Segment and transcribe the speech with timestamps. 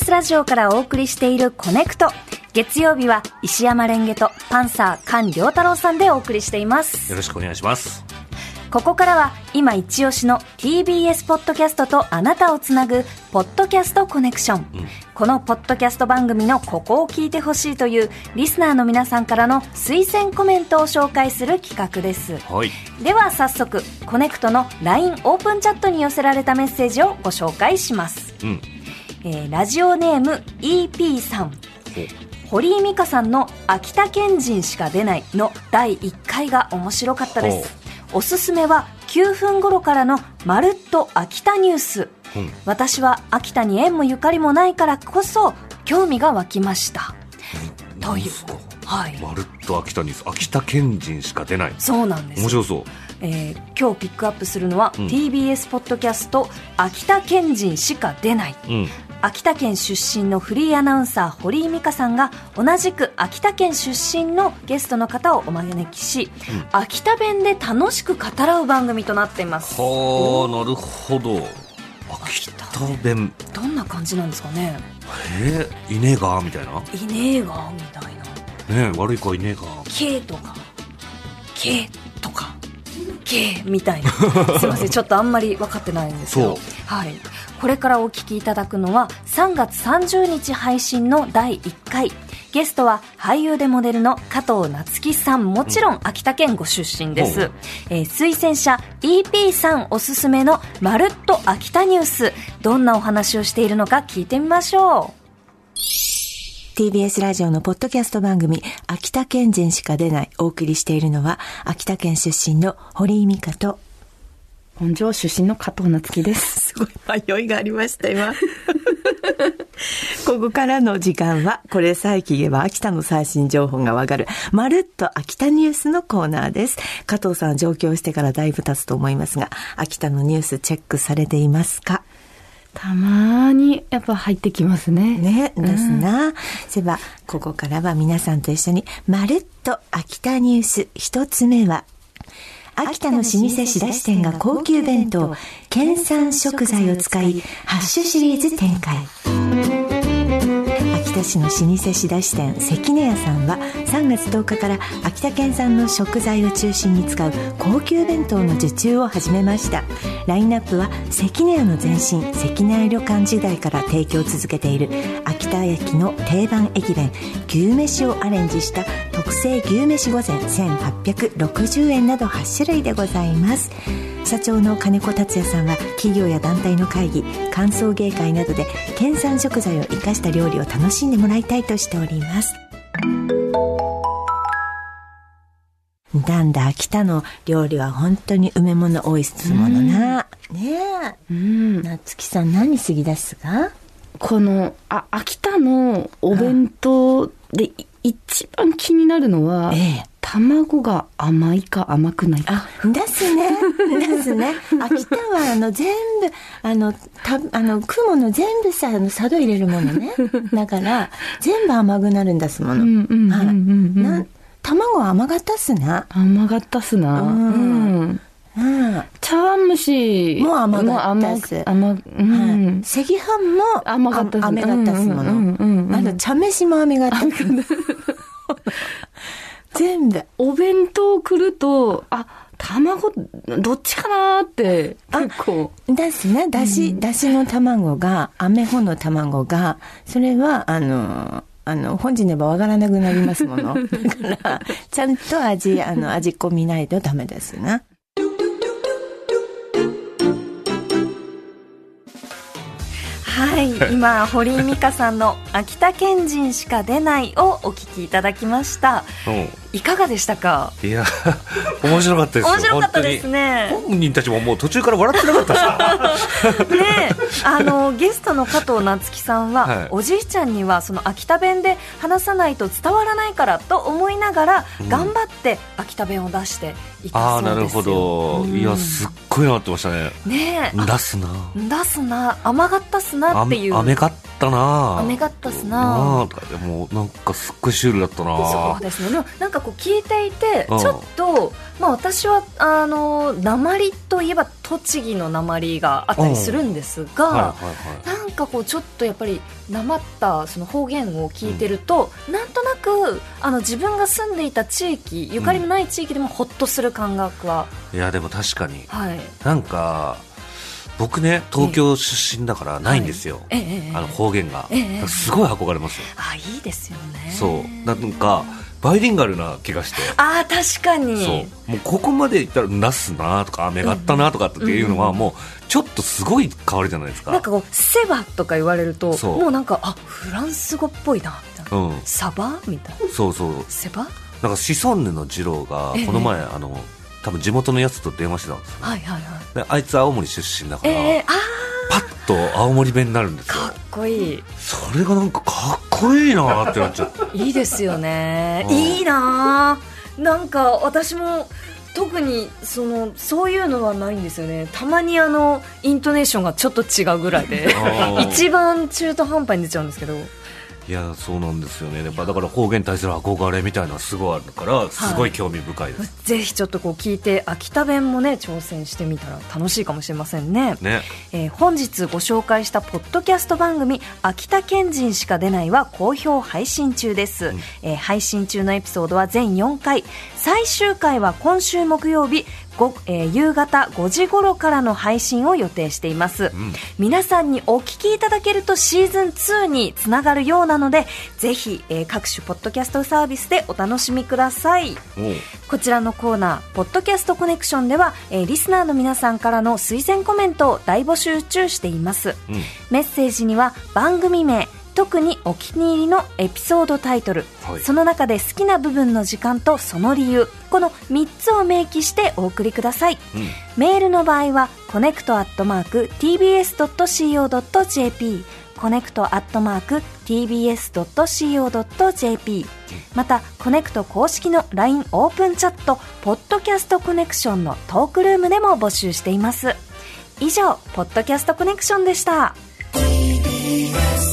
[0.00, 2.08] TBS ラジオからお送りしているコネクト。
[2.54, 7.10] 月曜日は石山蓮華とパンサー菅良太郎さんでお送りしています。
[7.10, 8.02] よろしくお願いします。
[8.70, 14.66] ここからは今一押しの TBS ポッドキャストとあなたをつなぐポッドキャストコネクション、
[15.12, 22.70] このポッドキャスト番組のここを聞いてほしいというリスナーの皆さんからの推薦コメントを紹介する企画ですはい。
[23.02, 28.79] では早速コネクトの LINE オープンチャットに寄せられたメッセージをご紹介します、うん。
[29.24, 31.52] えーラジオネーム EP さん。
[32.48, 37.76] 堀井美香さんの「秋田県人しか出ない」の第1回が面白かったです。
[38.12, 42.52] おすすめは9分頃からの「まるっと秋田ニュース」うん。
[42.64, 47.14] 私は秋田に縁もゆかりもないからこそ興味が湧きました。
[48.00, 48.30] という。
[48.86, 49.16] はい。
[49.20, 50.22] まるっと秋田ニュース。
[50.26, 51.74] 秋田県人しか出ない。
[51.78, 52.40] そうなんです。
[52.42, 52.84] 面白そう。
[53.20, 55.06] えー今日ピックアップするのは、うん。
[55.06, 58.88] TBS ポッドキャスト「秋田県人しか出ない」うん。
[59.22, 66.30] 秋田県出身のフリーアナウンサー堀井美香さんが同じく秋田県出身のゲストの方をお招きし、
[66.72, 69.78] 秋田弁で楽しく語らう番組となっています。
[69.80, 71.46] はあ、なるほど。
[72.24, 72.64] 秋田
[73.02, 73.30] 弁。
[73.52, 74.78] どんな感じなんですかね。
[75.42, 76.82] えー、いねえがみたいな？
[76.94, 78.22] いねえがみたいな。
[78.74, 79.62] ねえ、悪い子はいねえが。
[79.84, 80.54] 「け」とか
[81.54, 81.90] 「け」
[82.22, 82.54] とか
[83.24, 84.10] 「け」みたいな。
[84.58, 86.56] すいませんちょっとあんまり分かってないんですけど。
[86.56, 86.64] そう。
[86.86, 87.14] はい
[87.60, 92.10] これからお聞きいただくのは3月30日配信の第1回。
[92.52, 95.52] ゲストは俳優でモデルの加藤夏樹さん。
[95.52, 97.52] もちろん秋田県ご出身です、ほう
[97.90, 105.20] えー推薦者 EP さんおすすめの「まるっと秋田ニュース」どんなお話をしているのか聞いてみましょう。
[106.76, 113.78] TBS ラジオのポッドキャスト番組、秋田県人しか出ない、お送りしているのは、秋田県出身の堀井美香と、
[114.80, 116.70] 本庄出身の加藤夏樹です。
[116.70, 116.88] すごい
[117.36, 118.32] 迷いがありました、今。
[120.24, 126.78] ここからの時間は、これさえ聞けば秋田の最新情報がわかる、まるっと秋田ニュースのコーナーです。
[127.04, 132.02] 加藤さん上京してからだいぶ経つと思いますが、秋田のニュースチェックされていますか？
[132.72, 135.18] たまにやっぱ入ってきますね。
[135.18, 136.32] ね、ですな。
[136.68, 141.84] そういえば、ここからは皆さんと一緒に、まるっと秋田ニュース一つ目は、
[142.82, 145.34] 秋田の老舗仕出し店が高級弁当、
[145.68, 149.99] 県産食材を使い、ハッシュシリーズ展開。
[151.20, 159.84] 田市の老舗仕出し店関根屋さんは3月10日から秋田県産の食材を中心に使う高級弁当の受注を始めました。
[160.26, 164.88] ラインナップは関根屋の前身関根屋旅館時代から提供を続けている
[165.24, 167.12] 秋田駅の定番駅弁
[167.48, 173.70] 牛飯をアレンジした特製牛飯御膳1860円など8種類でございます。
[174.24, 178.66] 社長の金子達也さんは企業や団体の会議歓送迎会などで
[178.96, 182.54] 県産食材を生かした料理を楽しんでもらいたいとしております。
[186.26, 191.14] なんだ秋田の料理は本当に梅物多いですものな、ねえ。
[191.30, 191.82] うん。
[191.82, 193.70] 夏木さん何過ぎですか
[194.18, 202.66] この、あ、秋田のお弁当でい一番気になるのは、ええ卵が甘いか甘くないか。
[202.84, 203.50] あ、ですね。
[203.98, 204.54] ですね。
[204.80, 210.12] 秋田は、あの、全部、あの、た、あの、食うもの全部さ、あの、佐渡入れるものね。
[210.52, 211.10] だから、
[211.40, 212.84] 全部甘くなるんですもの。
[213.34, 214.26] はい
[214.62, 216.04] 卵は甘かったっすな。
[216.10, 217.22] 甘かったっすな。
[217.22, 218.20] ううんん。
[218.58, 219.02] うん。
[219.22, 222.82] 茶碗蒸しもう甘かったっす甘、甘、うはいん。
[222.84, 225.96] 赤飯も甘かったっすあ甘かったっすもの。
[225.96, 227.44] あと、茶飯も甘かったっす。
[229.80, 230.22] 全部。
[230.36, 232.26] お弁当来ると、あ、
[232.58, 233.10] 卵、
[233.46, 235.70] どっちかなーって、結構。
[235.88, 236.48] ですね。
[236.48, 243.72] だし、だしの卵が、アメホの卵が、それは、あの、あの、本人ではわからなくなりますもの。
[244.20, 247.82] だから、ちゃんと味、あの、味込みないとダメですな。
[253.40, 259.04] はい、今堀井美香さんの「秋田県人しか出ない」をお聞きいただきました
[259.69, 260.72] ういかがでしたか？
[260.82, 260.86] ん。
[260.86, 261.04] いや、
[261.82, 262.48] 面白かったですよ。
[262.54, 263.70] 面白かったです本ね。
[263.88, 265.78] 本人たちももう途中から笑ってなかったさ。
[266.74, 267.10] ね
[267.44, 276.74] あのゲストの加藤夏樹さんは、はいおじいちゃんにはその秋田弁で話さないと伝わらないからと思いながら、うん頑張って秋田弁を出して
[277.04, 278.36] いたああ、そうですよなるほど。
[278.42, 280.10] うんいや、すっごいなってましたね。
[280.26, 281.28] ねえ出すな。
[281.54, 284.98] 出すな甘がったすなっていうあめかったな。
[285.00, 288.36] 雨がったすななもなんかすっごいシュールだったな。
[288.36, 290.78] そうですねでもなんかこう聞いていてうん。
[290.78, 297.74] ちょっとまあ、私はあの鉛といえば栃木の鉛があったりするんですが、はいはい
[298.06, 298.18] はい。
[298.18, 299.40] なんかこうちょっとやっぱり
[299.70, 308.84] なまったその方言を聞いてると、なんとなくあの自分が住んでいた地域ゆかりのない地域でもほっとする感覚は、いやでも確かに。
[308.88, 309.20] はい。
[309.42, 310.18] なんか
[311.00, 314.68] 僕ね東京出身だからないんですよ、ええええあの方言が、
[315.08, 317.32] すごい憧れますよ、あいいですよね。
[317.32, 317.86] そう。
[317.86, 318.44] なんか
[318.82, 319.96] バイリンガルな気がして。
[320.16, 321.24] あー確かに。
[321.24, 321.70] そう。
[321.70, 325.32] もうここまでいったらなすなとか雨があったなとかっていうのはもう
[325.68, 327.30] ちょっとすごい変わるじゃないですか。
[327.32, 332.00] なんかこうセバとか言われるともうなんかあフランス語っぽいなみたいな、うん。
[332.04, 332.58] サバ？
[332.66, 333.12] みたいな。
[333.12, 333.64] そうそう。
[333.68, 334.06] セバ？
[334.42, 336.06] なんかシソンヌの二郎がええ。
[336.06, 336.78] この前、あの
[337.22, 339.54] 多分地元のやつと電話してたんですよ、はいはいはい。
[339.54, 341.32] であいつ青森出身だから、ええあ
[341.90, 343.54] パッと青森弁になるんですよ。
[343.54, 344.44] ーかっこいい。
[344.56, 347.18] それがなんかかっこいいなってなっちゃって。
[347.36, 348.64] いいですよね。
[348.68, 348.74] うん。
[348.76, 349.78] いいなあ
[350.20, 351.48] なんか私も
[351.94, 354.68] 特にそのそういうのはないんですよね。
[354.72, 357.74] たまにあのイントネーションがちょっと違うぐらいで。
[358.30, 360.16] 一番中途半端に出ちゃうんですけど
[360.88, 362.02] いやそうなんですよね。
[362.02, 370.76] やっぱだから方言に対する憧れみたいなのはすごいあるからすごい興味深いです、ぜひちょっとこう聞いて秋田弁もね挑戦してみたら楽しいかもしれませんね。
[370.80, 371.02] ね。
[371.32, 380.04] えー本日ご紹介したポッドキャスト番組「秋田県人しか出ない」は好評配信中です、えー配信中のエピソードは全4回。
[380.36, 382.46] 最終回は今週木曜日
[382.80, 386.50] ごえー夕方5時頃からの配信を予定しています、ん。
[386.98, 391.06] 皆さんにお聞きいただけるとシーズン2につながるようなので
[391.36, 394.96] ぜひ、えー各種ポッドキャストサービスでお楽しみください。
[395.68, 402.30] こちらのコーナー、ポッドキャストコネクションでは、えーリスナーの皆さんからの推薦コメントを大募集中しています。
[402.48, 402.54] うん。
[402.90, 407.80] メッセージには番組名、特にお気に入りのエピソードタイトル、はい。
[407.80, 413.18] その中で好きな部分の時間とその理由、この3つを明記してお送りください。
[413.34, 413.48] うん。
[413.76, 417.50] メールの場合は、コネクトアットマーク tbs.co.jp
[418.80, 421.06] コネクトアットマーク tbs.co.jp
[423.14, 429.76] また、コネクト公式の LINE オープンチャット、ポッドキャストコネクションのトークルームでも募集しています。
[430.40, 432.54] 以上、ポッドキャストコネクションでした。
[432.92, 434.29] TBS